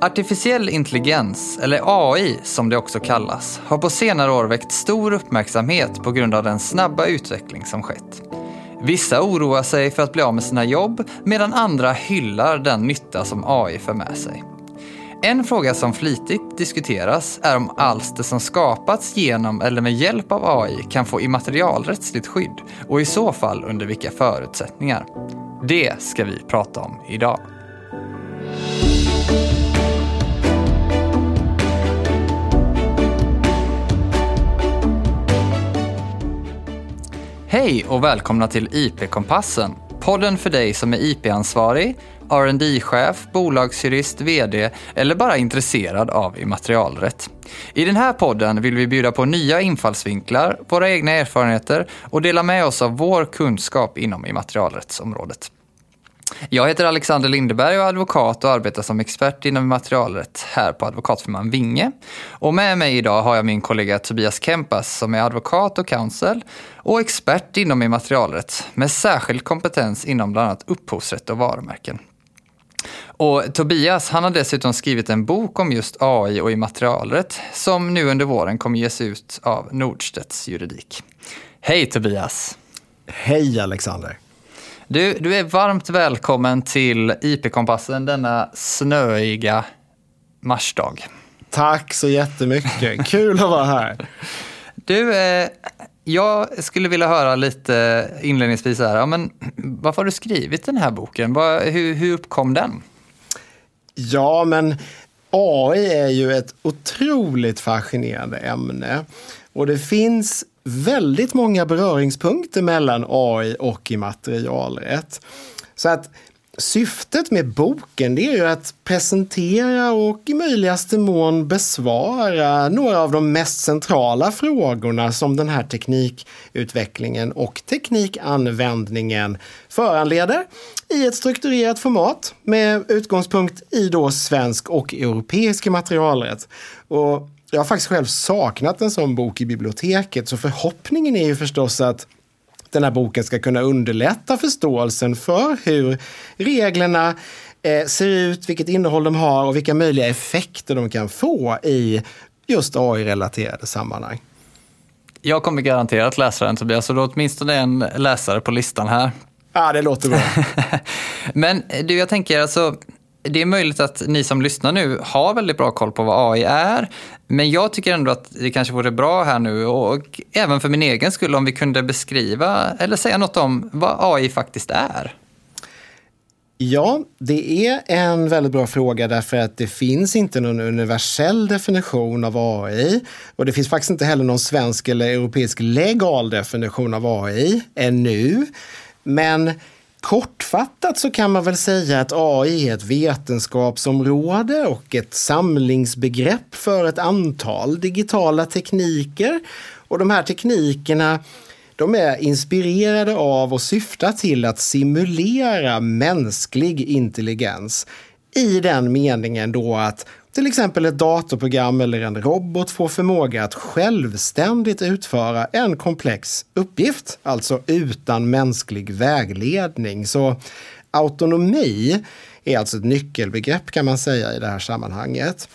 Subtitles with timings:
[0.00, 6.02] Artificiell intelligens, eller AI som det också kallas, har på senare år väckt stor uppmärksamhet
[6.02, 8.22] på grund av den snabba utveckling som skett.
[8.82, 13.24] Vissa oroar sig för att bli av med sina jobb medan andra hyllar den nytta
[13.24, 14.44] som AI för med sig.
[15.22, 20.60] En fråga som flitigt diskuteras är om alster som skapats genom eller med hjälp av
[20.60, 25.06] AI kan få immaterialrättsligt skydd och i så fall under vilka förutsättningar.
[25.68, 27.40] Det ska vi prata om idag.
[37.48, 39.74] Hej och välkomna till IP-kompassen.
[40.00, 41.96] Podden för dig som är IP-ansvarig,
[42.30, 47.30] rd chef bolagsjurist, VD eller bara intresserad av immaterialrätt.
[47.74, 52.42] I den här podden vill vi bjuda på nya infallsvinklar, våra egna erfarenheter och dela
[52.42, 55.50] med oss av vår kunskap inom immaterialrättsområdet.
[56.50, 60.86] Jag heter Alexander Lindeberg och är advokat och arbetar som expert inom immaterialrätt här på
[60.86, 61.92] advokatfirman Vinge.
[62.30, 66.44] Och med mig idag har jag min kollega Tobias Kempas som är advokat och counsel
[66.76, 71.98] och expert inom immaterialrätt med särskild kompetens inom bland annat upphovsrätt och varumärken.
[73.18, 78.04] Och Tobias han har dessutom skrivit en bok om just AI och immaterialrätt som nu
[78.04, 81.02] under våren kommer ges ut av Nordstedts juridik.
[81.60, 82.58] Hej Tobias!
[83.06, 84.18] Hej Alexander!
[84.88, 89.64] Du, du är varmt välkommen till IP-kompassen denna snöiga
[90.40, 91.06] marsdag.
[91.50, 93.06] Tack så jättemycket.
[93.06, 94.08] Kul att vara här.
[94.74, 95.48] Du, eh,
[96.04, 100.90] jag skulle vilja höra lite inledningsvis här, ja, men varför har du skrivit den här
[100.90, 101.32] boken?
[101.32, 102.82] Var, hur, hur uppkom den?
[103.94, 104.74] Ja, men
[105.30, 109.04] AI är ju ett otroligt fascinerande ämne.
[109.52, 115.20] Och det finns väldigt många beröringspunkter mellan AI och immaterialrätt.
[115.74, 116.10] Så att
[116.58, 123.12] syftet med boken det är ju att presentera och i möjligaste mån besvara några av
[123.12, 129.38] de mest centrala frågorna som den här teknikutvecklingen och teknikanvändningen
[129.68, 130.44] föranleder
[130.88, 136.48] i ett strukturerat format med utgångspunkt i då svensk och europeisk materialrätt.
[136.88, 141.36] Och jag har faktiskt själv saknat en sån bok i biblioteket, så förhoppningen är ju
[141.36, 142.06] förstås att
[142.70, 145.98] den här boken ska kunna underlätta förståelsen för hur
[146.36, 147.14] reglerna
[147.62, 152.02] eh, ser ut, vilket innehåll de har och vilka möjliga effekter de kan få i
[152.46, 154.20] just AI-relaterade sammanhang.
[155.22, 159.10] Jag kommer garanterat läsa den Tobias, så du åtminstone en läsare på listan här.
[159.52, 160.22] Ja, det låter bra.
[161.34, 162.76] Men du, jag tänker alltså,
[163.28, 166.42] det är möjligt att ni som lyssnar nu har väldigt bra koll på vad AI
[166.42, 166.88] är.
[167.26, 170.82] Men jag tycker ändå att det kanske vore bra här nu och även för min
[170.82, 175.14] egen skull om vi kunde beskriva eller säga något om vad AI faktiskt är.
[176.58, 182.24] Ja, det är en väldigt bra fråga därför att det finns inte någon universell definition
[182.24, 183.00] av AI.
[183.36, 188.46] Och det finns faktiskt inte heller någon svensk eller europeisk legal definition av AI ännu.
[189.02, 189.52] Men
[190.06, 196.84] Kortfattat så kan man väl säga att AI är ett vetenskapsområde och ett samlingsbegrepp för
[196.84, 199.40] ett antal digitala tekniker.
[199.88, 201.20] Och de här teknikerna
[201.76, 207.86] de är inspirerade av och syftar till att simulera mänsklig intelligens.
[208.34, 213.54] I den meningen då att till exempel ett datorprogram eller en robot får förmåga att
[213.54, 220.06] självständigt utföra en komplex uppgift, alltså utan mänsklig vägledning.
[220.06, 220.40] Så
[220.90, 222.04] autonomi
[222.44, 225.48] är alltså ett nyckelbegrepp kan man säga i det här sammanhanget.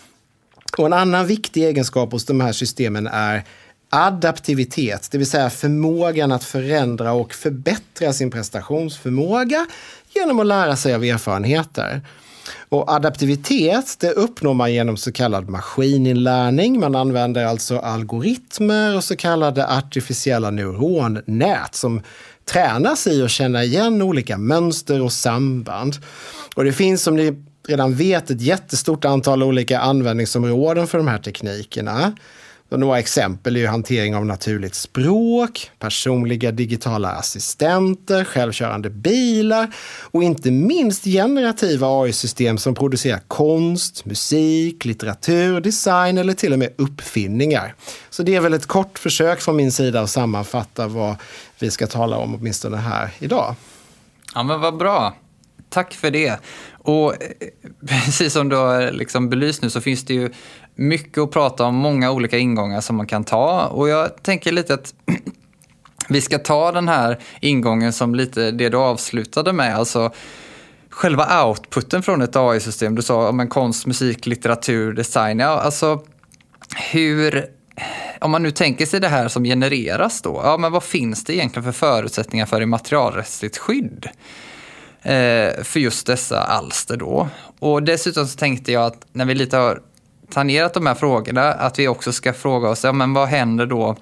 [0.78, 3.44] Och en annan viktig egenskap hos de här systemen är
[3.88, 9.66] adaptivitet, det vill säga förmågan att förändra och förbättra sin prestationsförmåga
[10.14, 12.02] genom att lära sig av erfarenheter.
[12.68, 16.80] Och adaptivitet det uppnår man genom så kallad maskininlärning.
[16.80, 22.00] Man använder alltså algoritmer och så kallade artificiella neuronnät som
[22.44, 25.96] tränas i att känna igen olika mönster och samband.
[26.54, 31.18] Och det finns som ni redan vet ett jättestort antal olika användningsområden för de här
[31.18, 32.12] teknikerna.
[32.72, 40.22] Så några exempel är ju hantering av naturligt språk, personliga digitala assistenter, självkörande bilar och
[40.22, 47.74] inte minst generativa AI-system som producerar konst, musik, litteratur, design eller till och med uppfinningar.
[48.10, 51.16] Så det är väl ett kort försök från min sida att sammanfatta vad
[51.58, 53.54] vi ska tala om åtminstone här idag.
[54.34, 55.16] Ja men vad bra.
[55.68, 56.40] Tack för det.
[56.72, 57.28] Och eh,
[57.88, 60.30] precis som du har liksom belyst nu så finns det ju
[60.74, 63.66] mycket att prata om, många olika ingångar som man kan ta.
[63.66, 64.94] Och jag tänker lite att
[66.08, 69.76] vi ska ta den här ingången som lite det du avslutade med.
[69.76, 70.12] Alltså,
[70.90, 72.94] själva outputen från ett AI-system.
[72.94, 75.38] Du sa om konst, musik, litteratur, design.
[75.38, 76.02] Ja, alltså
[76.92, 77.46] hur,
[78.20, 81.34] om man nu tänker sig det här som genereras då, ja men vad finns det
[81.34, 84.08] egentligen för förutsättningar för immaterialrättsligt skydd?
[85.02, 87.28] Eh, för just dessa alster då.
[87.58, 89.80] Och dessutom så tänkte jag att när vi lite har
[90.32, 93.96] tangerat de här frågorna, att vi också ska fråga oss, ja men vad händer då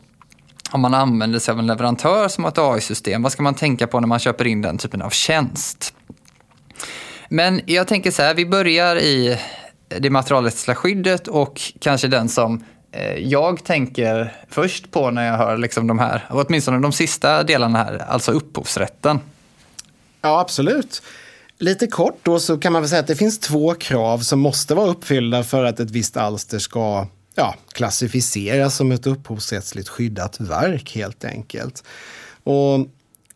[0.71, 3.23] om man använder sig av en leverantör som har ett AI-system?
[3.23, 5.94] Vad ska man tänka på när man köper in den typen av tjänst?
[7.29, 9.38] Men jag tänker så här, vi börjar i
[9.99, 15.56] det materialrättsliga skyddet och kanske den som eh, jag tänker först på när jag hör
[15.56, 19.21] liksom de här, åtminstone de sista delarna här, alltså upphovsrätten.
[20.21, 21.03] Ja, absolut.
[21.62, 24.74] Lite kort då så kan man väl säga att det finns två krav som måste
[24.74, 30.94] vara uppfyllda för att ett visst alster ska ja, klassificeras som ett upphovsrättsligt skyddat verk
[30.94, 31.84] helt enkelt.
[32.44, 32.86] Och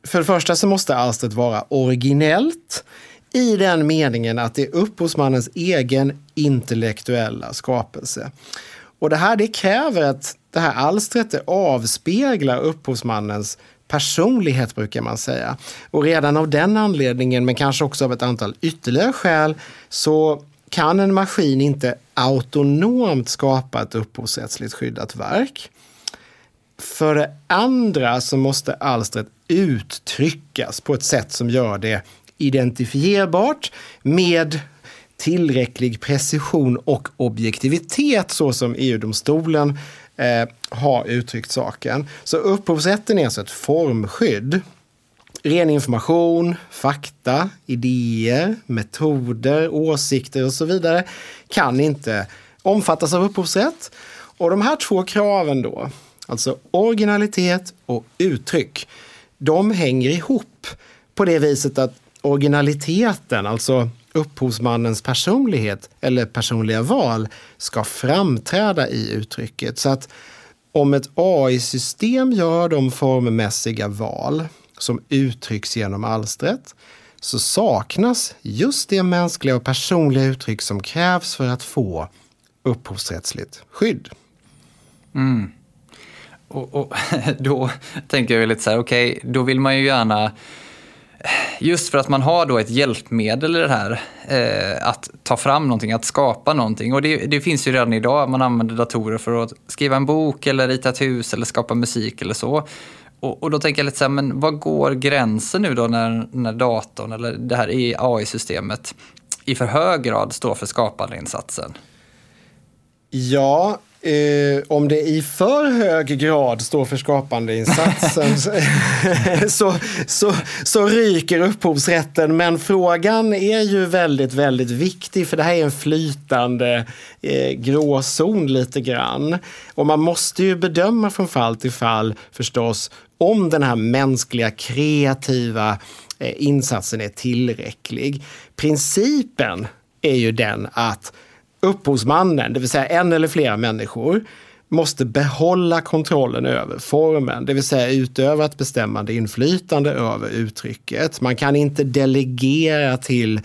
[0.07, 2.85] för det första så måste alstret vara originellt
[3.33, 8.31] i den meningen att det är upphovsmannens egen intellektuella skapelse.
[8.99, 13.59] Och det här det kräver att det här alstret avspeglar upphovsmannens
[13.95, 15.57] personlighet brukar man säga.
[15.91, 19.55] Och redan av den anledningen, men kanske också av ett antal ytterligare skäl,
[19.89, 25.71] så kan en maskin inte autonomt skapa ett upphovsrättsligt skyddat verk.
[26.79, 32.03] För det andra så måste alstret uttryckas på ett sätt som gör det
[32.39, 34.61] identifierbart med
[35.17, 39.79] tillräcklig precision och objektivitet så som EU-domstolen
[40.17, 42.09] eh, har uttryckt saken.
[42.25, 44.61] Så upphovsrätten är alltså ett formskydd.
[45.43, 51.05] Ren information, fakta, idéer, metoder, åsikter och så vidare
[51.49, 52.27] kan inte
[52.63, 53.91] omfattas av upphovsrätt.
[54.37, 55.91] Och de här två kraven då,
[56.27, 58.89] alltså originalitet och uttryck,
[59.39, 60.67] de hänger ihop
[61.15, 69.79] på det viset att originaliteten, alltså upphovsmannens personlighet eller personliga val, ska framträda i uttrycket.
[69.79, 70.09] Så att
[70.73, 74.45] om ett AI-system gör de formmässiga val
[74.79, 76.75] som uttrycks genom alstret
[77.21, 82.09] så saknas just det mänskliga och personliga uttryck som krävs för att få
[82.63, 84.09] upphovsrättsligt skydd.
[85.15, 85.53] Mm.
[86.49, 86.95] Och, och,
[87.39, 87.71] då
[88.09, 90.33] tänker jag lite så här, okej, okay, då vill man ju gärna
[91.61, 95.63] just för att man har då ett hjälpmedel i det här, eh, att ta fram
[95.63, 96.95] någonting, att skapa någonting.
[96.95, 100.47] Och det, det, finns ju redan idag, man använder datorer för att skriva en bok
[100.47, 102.69] eller rita ett hus eller skapa musik eller så.
[103.21, 106.29] Och, och då tänker jag lite så här, men vad går gränsen nu då när,
[106.33, 108.95] när datorn eller det här AI-systemet
[109.45, 111.73] i för hög grad står för skapandeinsatsen?
[113.11, 118.39] Ja, Eh, om det i för hög grad står för skapandeinsatsen
[119.51, 119.75] så,
[120.07, 120.35] så,
[120.65, 122.37] så ryker upphovsrätten.
[122.37, 126.87] Men frågan är ju väldigt, väldigt viktig för det här är en flytande
[127.23, 129.39] eh, gråzon lite grann.
[129.75, 135.79] Och man måste ju bedöma från fall till fall förstås om den här mänskliga kreativa
[136.19, 138.23] eh, insatsen är tillräcklig.
[138.57, 139.67] Principen
[140.03, 141.13] är ju den att
[141.65, 144.25] upphovsmannen, det vill säga en eller flera människor,
[144.69, 151.21] måste behålla kontrollen över formen, det vill säga utöva ett bestämmande inflytande över uttrycket.
[151.21, 153.41] Man kan inte delegera till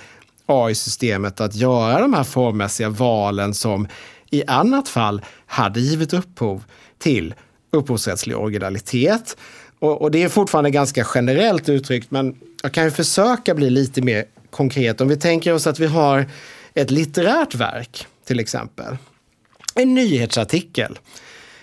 [0.46, 3.88] AI-systemet att göra de här formmässiga valen som
[4.30, 6.64] i annat fall hade givit upphov
[6.98, 7.34] till
[7.72, 9.38] upphovsrättslig originalitet.
[9.80, 14.02] Och, och, det är fortfarande ganska generellt uttryckt, men jag kan ju försöka bli lite
[14.02, 15.02] mer konkret.
[15.02, 16.26] Om vi tänker oss att vi har
[16.74, 18.98] ett litterärt verk till exempel,
[19.76, 21.00] en nyhetsartikel,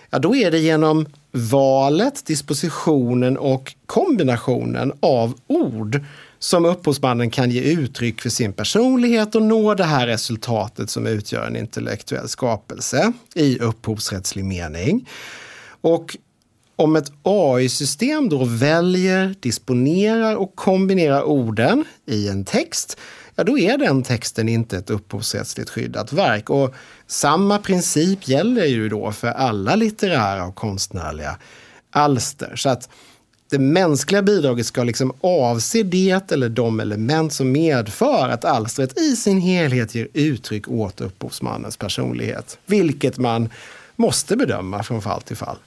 [0.09, 6.01] ja då är det genom valet, dispositionen och kombinationen av ord
[6.39, 11.47] som upphovsmannen kan ge uttryck för sin personlighet och nå det här resultatet som utgör
[11.47, 15.09] en intellektuell skapelse i upphovsrättslig mening.
[15.81, 16.17] Och
[16.75, 22.97] om ett AI-system då väljer, disponerar och kombinerar orden i en text,
[23.37, 26.49] ja då är den texten inte ett upphovsrättsligt skyddat verk.
[26.49, 26.73] Och
[27.07, 31.37] samma princip gäller ju då för alla litterära och konstnärliga
[31.91, 32.55] alster.
[32.55, 32.89] Så att
[33.49, 39.15] det mänskliga bidraget ska liksom avse det eller de element som medför att alstret i
[39.15, 42.59] sin helhet ger uttryck åt upphovsmannens personlighet.
[42.65, 43.49] Vilket man
[43.95, 45.57] måste bedöma från fall till fall.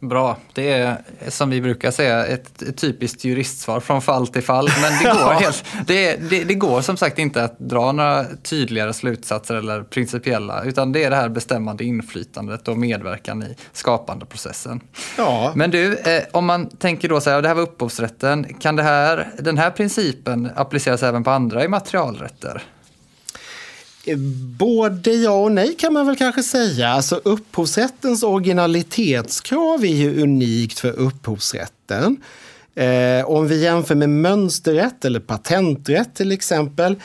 [0.00, 0.36] Bra.
[0.52, 4.68] Det är som vi brukar säga ett, ett typiskt juristsvar från fall till fall.
[4.82, 8.92] Men det går, helt, det, det, det, går som sagt inte att dra några tydligare
[8.92, 10.64] slutsatser eller principiella.
[10.64, 14.80] Utan det är det här bestämmande inflytandet och medverkan i skapandeprocessen.
[15.16, 15.52] Ja.
[15.54, 18.54] Men du, eh, om man tänker då så här, det här var upphovsrätten.
[18.60, 22.62] Kan det här, den här principen appliceras även på andra immaterialrätter?
[24.58, 26.88] Både ja och nej kan man väl kanske säga.
[26.88, 32.16] Alltså upphovsrättens originalitetskrav är ju unikt för upphovsrätten.
[32.74, 36.96] Eh, om vi jämför med mönsterrätt eller patenträtt till exempel.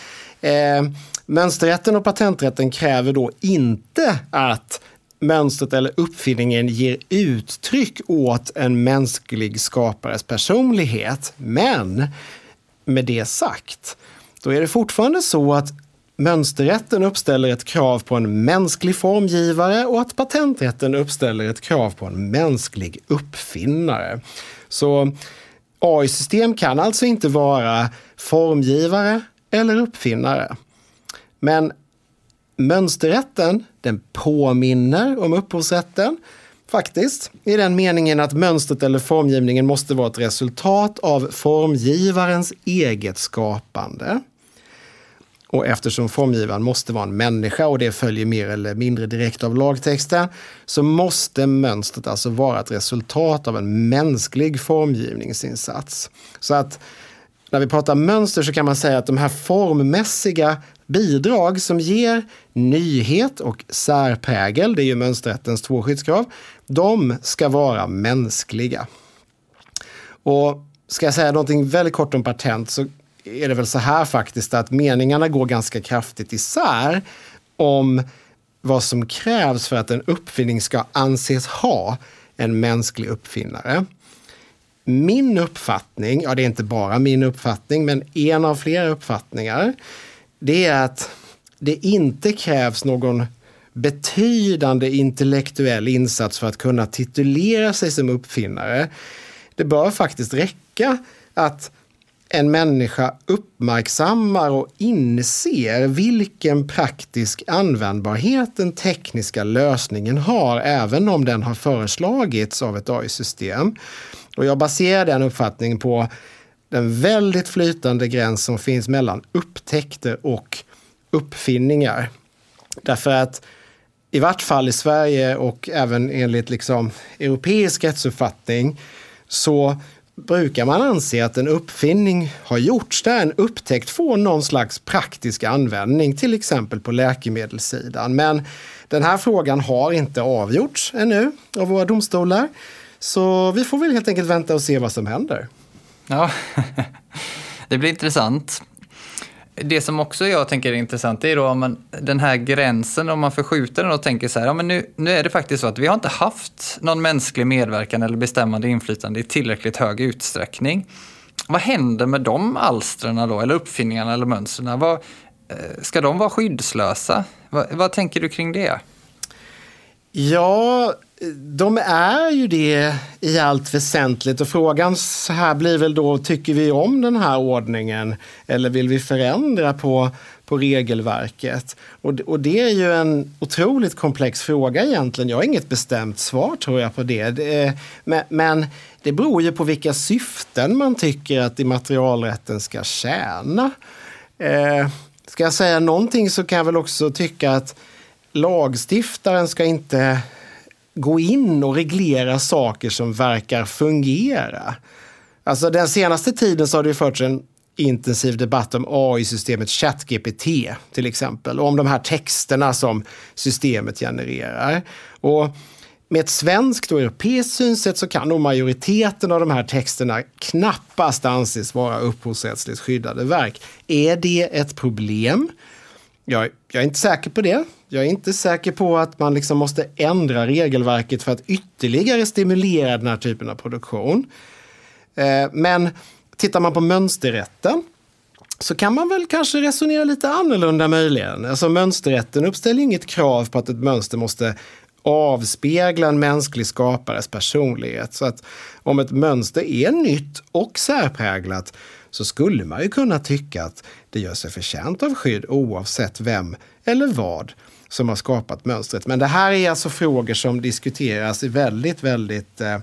[0.41, 0.83] Eh,
[1.25, 4.81] mönsterrätten och patenträtten kräver då inte att
[5.19, 11.33] mönstret eller uppfinningen ger uttryck åt en mänsklig skapares personlighet.
[11.37, 12.07] Men
[12.85, 13.97] med det sagt,
[14.43, 15.69] då är det fortfarande så att
[16.17, 22.05] Mönsterrätten uppställer ett krav på en mänsklig formgivare och att patenträtten uppställer ett krav på
[22.05, 24.21] en mänsklig uppfinnare.
[24.69, 25.11] Så
[25.79, 30.55] AI-system kan alltså inte vara formgivare eller uppfinnare.
[31.39, 31.71] Men
[32.57, 36.17] mönsterrätten, den påminner om upphovsrätten
[36.71, 43.17] faktiskt, i den meningen att mönstret eller formgivningen måste vara ett resultat av formgivarens eget
[43.17, 44.21] skapande.
[45.55, 49.55] Och eftersom formgivaren måste vara en människa och det följer mer eller mindre direkt av
[49.55, 50.27] lagtexten
[50.65, 56.09] så måste mönstret alltså vara ett resultat av en mänsklig formgivningsinsats.
[56.39, 56.79] Så att
[57.49, 60.57] när vi pratar mönster så kan man säga att de här formmässiga
[60.87, 66.25] bidrag som ger nyhet och särprägel, det är ju mönsterrättens två skyddskrav,
[66.67, 68.87] de ska vara mänskliga.
[70.23, 72.85] Och ska jag säga någonting väldigt kort om patent så
[73.25, 77.01] är det väl så här faktiskt att meningarna går ganska kraftigt isär
[77.57, 78.03] om
[78.61, 81.97] vad som krävs för att en uppfinning ska anses ha
[82.37, 83.85] en mänsklig uppfinnare.
[84.83, 89.73] Min uppfattning, ja det är inte bara min uppfattning, men en av flera uppfattningar,
[90.39, 91.09] det är att
[91.59, 93.25] det inte krävs någon
[93.73, 98.89] betydande intellektuell insats för att kunna titulera sig som uppfinnare.
[99.55, 100.97] Det bör faktiskt räcka
[101.33, 101.71] att
[102.35, 111.43] en människa uppmärksammar och inser vilken praktisk användbarhet den tekniska lösningen har, även om den
[111.43, 113.75] har föreslagits av ett AI-system.
[114.37, 116.07] Och jag baserar den uppfattningen på
[116.69, 120.57] den väldigt flytande gräns som finns mellan upptäckter och
[121.11, 122.09] uppfinningar.
[122.81, 123.41] Därför att
[124.11, 128.79] i vart fall i Sverige och även enligt liksom europeisk rättsuppfattning
[129.27, 129.77] så
[130.15, 135.43] brukar man anse att en uppfinning har gjorts där en upptäckt får någon slags praktisk
[135.43, 138.15] användning, till exempel på läkemedelssidan.
[138.15, 138.43] Men
[138.87, 142.47] den här frågan har inte avgjorts ännu av våra domstolar.
[142.99, 145.47] Så vi får väl helt enkelt vänta och se vad som händer.
[146.07, 146.31] Ja,
[147.67, 148.61] det blir intressant.
[149.55, 153.19] Det som också jag tänker är intressant är då om man, den här gränsen, om
[153.19, 155.67] man förskjuter den och tänker så här, ja, men nu, nu är det faktiskt så
[155.67, 160.85] att vi har inte haft någon mänsklig medverkan eller bestämmande inflytande i tillräckligt hög utsträckning.
[161.47, 164.79] Vad händer med de alstren då, eller uppfinningarna eller mönstren?
[164.79, 167.23] Vad, eh, ska de vara skyddslösa?
[167.49, 168.79] Vad, vad tänker du kring det?
[170.17, 170.93] Ja,
[171.37, 176.53] de är ju det i allt väsentligt och frågan så här blir väl då, tycker
[176.53, 178.15] vi om den här ordningen
[178.47, 180.09] eller vill vi förändra på,
[180.45, 181.75] på regelverket?
[182.01, 185.29] Och, och det är ju en otroligt komplex fråga egentligen.
[185.29, 187.29] Jag har inget bestämt svar tror jag på det.
[187.29, 188.65] det men, men
[189.01, 193.71] det beror ju på vilka syften man tycker att immaterialrätten ska tjäna.
[194.37, 194.87] Eh,
[195.27, 197.75] ska jag säga någonting så kan jag väl också tycka att
[198.35, 200.19] lagstiftaren ska inte
[200.95, 204.75] gå in och reglera saker som verkar fungera.
[205.43, 207.43] Alltså den senaste tiden så har det förts en
[207.75, 210.43] intensiv debatt om AI-systemet ChatGPT
[210.91, 211.59] till exempel.
[211.59, 213.03] Och om de här texterna som
[213.35, 214.81] systemet genererar.
[215.21, 215.49] Och
[216.09, 221.25] med ett svenskt och europeiskt synsätt så kan nog majoriteten av de här texterna knappast
[221.25, 223.61] anses vara upphovsrättsligt skyddade verk.
[223.87, 225.49] Är det ett problem?
[226.25, 227.63] Jag, jag, är inte säker på det.
[227.89, 232.97] Jag är inte säker på att man liksom måste ändra regelverket för att ytterligare stimulera
[232.97, 234.31] den här typen av produktion.
[235.15, 235.89] Eh, men
[236.37, 237.83] tittar man på mönsterrätten
[238.59, 241.45] så kan man väl kanske resonera lite annorlunda möjligen.
[241.45, 244.55] Alltså mönsterrätten uppställer inget krav på att ett mönster måste
[245.01, 248.13] avspegla en mänsklig skapares personlighet.
[248.13, 248.43] Så att
[248.83, 251.73] om ett mönster är nytt och särpräglat
[252.15, 256.55] så skulle man ju kunna tycka att det gör sig förtjänt av skydd oavsett vem
[256.85, 257.51] eller vad
[257.89, 259.07] som har skapat mönstret.
[259.07, 262.77] Men det här är alltså frågor som diskuteras i väldigt, väldigt eh,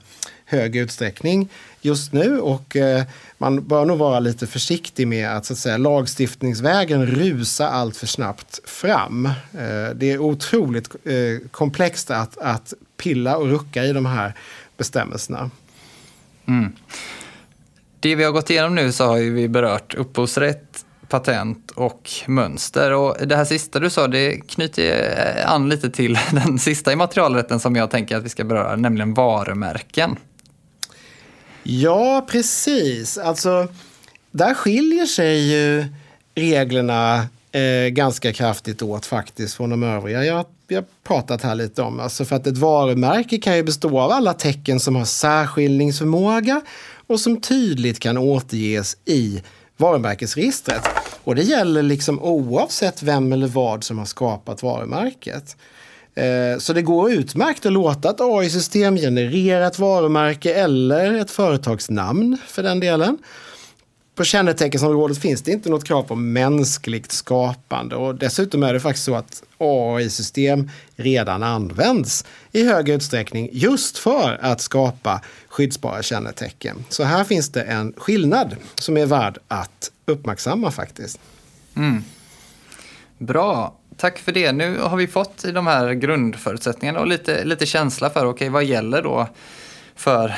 [0.44, 1.48] hög utsträckning
[1.80, 3.04] just nu och eh,
[3.38, 8.06] man bör nog vara lite försiktig med att, så att säga, lagstiftningsvägen rusa allt för
[8.06, 9.26] snabbt fram.
[9.26, 14.34] Eh, det är otroligt eh, komplext att, att pilla och rucka i de här
[14.76, 15.50] bestämmelserna.
[16.46, 16.72] Mm.
[18.02, 22.92] Det vi har gått igenom nu så har vi berört upphovsrätt, patent och mönster.
[22.92, 27.76] Och det här sista du sa, det knyter an lite till den sista immaterialrätten som
[27.76, 30.16] jag tänker att vi ska beröra, nämligen varumärken.
[31.62, 33.18] Ja, precis.
[33.18, 33.68] Alltså,
[34.30, 35.86] där skiljer sig ju
[36.34, 42.00] reglerna eh, ganska kraftigt åt faktiskt från de övriga jag, jag pratat här lite om.
[42.00, 46.60] Alltså för att ett varumärke kan ju bestå av alla tecken som har särskiljningsförmåga
[47.06, 49.42] och som tydligt kan återges i
[49.76, 50.82] varumärkesregistret.
[51.24, 55.56] Och det gäller liksom oavsett vem eller vad som har skapat varumärket.
[56.14, 62.38] Eh, så det går utmärkt att låta ett AI-system generera ett varumärke eller ett företagsnamn
[62.46, 63.18] för den delen.
[64.14, 69.04] På känneteckensområdet finns det inte något krav på mänskligt skapande och dessutom är det faktiskt
[69.04, 76.84] så att AI-system redan används i hög utsträckning just för att skapa skyddsbara kännetecken.
[76.88, 81.20] Så här finns det en skillnad som är värd att uppmärksamma faktiskt.
[81.76, 82.04] Mm.
[83.18, 83.74] Bra.
[83.96, 84.52] Tack för det.
[84.52, 89.02] Nu har vi fått de här grundförutsättningarna och lite, lite känsla för okay, vad gäller
[89.02, 89.28] då
[89.96, 90.34] för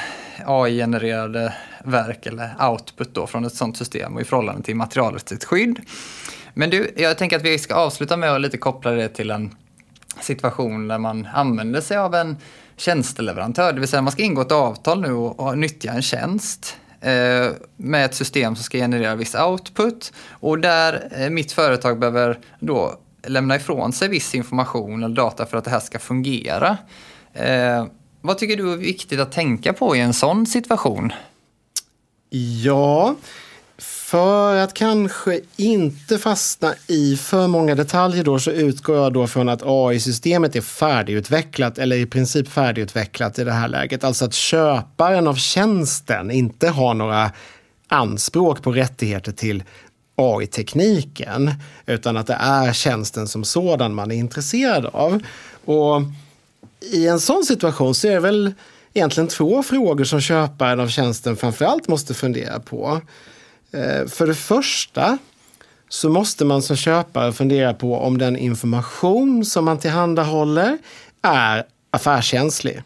[0.47, 1.55] AI-genererade
[1.85, 5.81] verk eller output då från ett sådant system och i förhållande till materialrättsligt skydd.
[6.55, 9.55] Men du, jag tänker att vi ska avsluta med att lite koppla det till en
[10.21, 12.37] situation där man använder sig av en
[12.77, 16.77] tjänsteleverantör, det vill säga man ska ingå ett avtal nu och, och nyttja en tjänst
[17.01, 22.39] eh, med ett system som ska generera viss output och där eh, mitt företag behöver
[22.59, 22.95] då
[23.27, 26.79] lämna ifrån sig viss information eller data för att det här ska fungera.
[27.33, 27.87] Eh,
[28.21, 31.13] vad tycker du är viktigt att tänka på i en sån situation?
[32.37, 33.15] Ja,
[33.79, 39.49] för att kanske inte fastna i för många detaljer då så utgår jag då från
[39.49, 44.05] att AI-systemet är färdigutvecklat eller i princip färdigutvecklat i det här läget.
[44.05, 47.31] Alltså att köparen av tjänsten inte har några
[47.89, 49.63] anspråk på rättigheter till
[50.17, 51.55] AI-tekniken,
[51.87, 55.23] utan att det är tjänsten som sådan man är intresserad av.
[55.65, 56.03] Och
[56.81, 58.55] i en sån situation så är det väl
[58.95, 63.01] egentligen två frågor som köparen av tjänsten framförallt måste fundera på.
[63.73, 65.19] Eh, för det första
[65.89, 70.79] så måste man som köpare fundera på om den information som man tillhandahåller
[71.23, 72.83] är affärskänslig.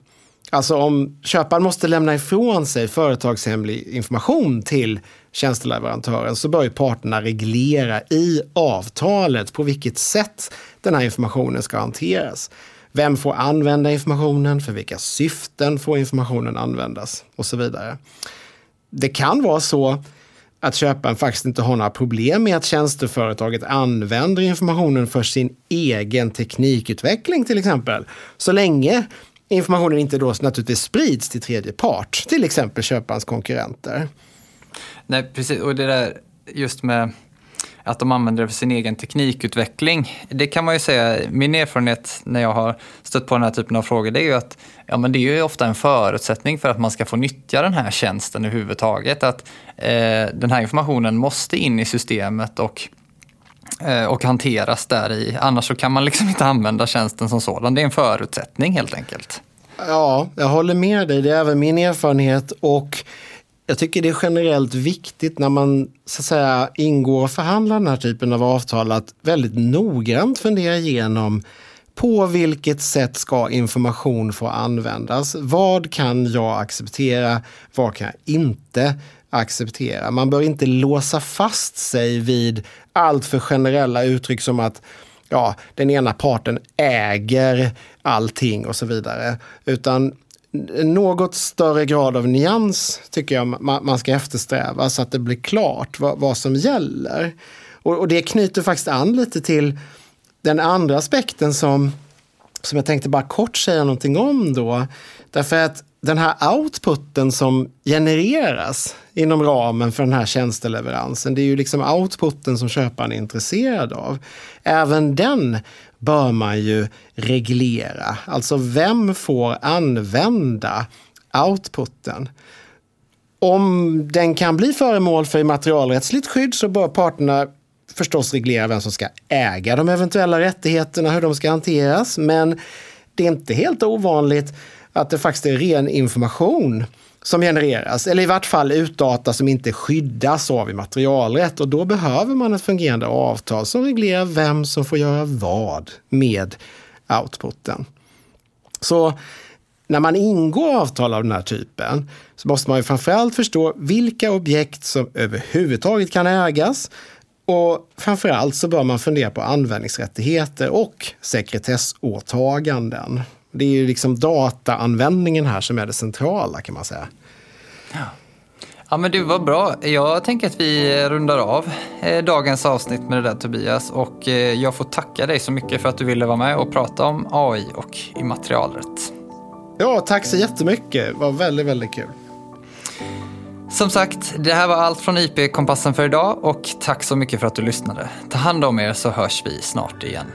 [0.51, 5.01] Alltså om köparen måste lämna ifrån sig företagshemlig information till
[5.33, 11.79] tjänsteleverantören så bör ju parterna reglera i avtalet på vilket sätt den här informationen ska
[11.79, 12.51] hanteras.
[12.92, 14.61] Vem får använda informationen?
[14.61, 17.24] För vilka syften får informationen användas?
[17.37, 17.98] Och så vidare.
[18.90, 20.03] Det kan vara så
[20.61, 26.31] att köparen faktiskt inte har några problem med att tjänsteföretaget använder informationen för sin egen
[26.31, 28.07] teknikutveckling till exempel.
[28.37, 29.07] Så länge
[29.48, 34.09] informationen inte då naturligtvis sprids till tredje part, till exempel köparens konkurrenter.
[35.07, 35.61] Nej, precis.
[35.61, 36.18] Och det där
[36.55, 37.12] just med
[37.88, 40.27] att de använder det för sin egen teknikutveckling.
[40.29, 43.77] Det kan man ju säga, min erfarenhet när jag har stött på den här typen
[43.77, 46.68] av frågor, det är ju att ja, men det är ju ofta en förutsättning för
[46.68, 49.22] att man ska få nyttja den här tjänsten överhuvudtaget.
[49.22, 52.88] Att eh, den här informationen måste in i systemet och
[53.81, 55.37] eh, och hanteras där i.
[55.40, 57.74] Annars så kan man liksom inte använda tjänsten som sådan.
[57.74, 59.42] Det är en förutsättning helt enkelt.
[59.79, 61.22] Ja, jag håller med dig.
[61.22, 62.53] Det är även min erfarenhet.
[62.61, 63.05] Och
[63.68, 67.87] jag tycker det är generellt viktigt när man så att säga, ingår och förhandlar den
[67.87, 71.42] här typen av avtal att väldigt noggrant fundera igenom
[71.94, 75.35] på vilket sätt ska information få användas?
[75.35, 77.42] Vad kan jag acceptera?
[77.74, 78.94] Vad kan jag inte
[79.31, 80.11] acceptera?
[80.11, 84.83] Man bör inte låsa fast sig vid alltför generella uttryck som att
[85.28, 87.70] ja, den ena parten äger
[88.02, 89.37] allting och så vidare.
[89.64, 90.12] Utan
[90.84, 96.00] något större grad av nyans tycker jag man ska eftersträva så att det blir klart
[96.00, 97.34] vad, vad som gäller.
[97.72, 99.78] Och, och, det knyter faktiskt an lite till
[100.42, 101.92] den andra aspekten som,
[102.62, 104.87] som jag tänkte bara kort säga någonting om då.
[105.30, 111.46] Därför att den här outputen som genereras inom ramen för den här tjänsteleveransen, det är
[111.46, 114.18] ju liksom outputen som köparen är intresserad av.
[114.62, 115.58] Även den
[115.98, 118.18] bör man ju reglera.
[118.24, 120.87] Alltså vem får använda
[121.48, 122.28] outputen?
[123.38, 127.46] om den kan bli föremål för immaterialrättsligt skydd så bör parterna
[127.94, 132.18] förstås reglera vem som ska äga de eventuella rättigheterna, hur de ska hanteras.
[132.18, 132.61] Men
[133.14, 134.54] det är inte helt ovanligt
[134.92, 136.85] att det faktiskt är ren information
[137.22, 141.61] som genereras, eller i vart fall utdata som inte skyddas av immaterialrätt.
[141.61, 146.57] Och då behöver man ett fungerande avtal som reglerar vem som får göra vad med
[147.22, 147.85] outputen.
[148.81, 149.12] Så
[149.87, 154.33] när man ingår avtal av den här typen så måste man ju framförallt förstå vilka
[154.33, 156.90] objekt som överhuvudtaget kan ägas
[157.46, 163.20] och framförallt så bör man fundera på användningsrättigheter och sekretessåtaganden.
[163.59, 167.09] Det är ju liksom dataanvändningen här som är det centrala kan man säga.
[167.92, 167.99] Ja.
[168.90, 169.75] Ja men du, var bra.
[169.81, 171.71] Jag tänker att vi rundar av
[172.03, 175.83] eh, dagens avsnitt med det där Tobias och eh, jag får tacka dig så mycket
[175.83, 179.12] för att du ville vara med och prata om AI och immaterialrätt.
[179.79, 181.07] Ja, tack så jättemycket.
[181.07, 182.09] Det var väldigt, väldigt kul.
[183.71, 187.47] Som sagt, det här var allt från IP-kompassen för idag och tack så mycket för
[187.47, 188.09] att du lyssnade.
[188.31, 190.27] Ta hand om er så hörs vi snart igen.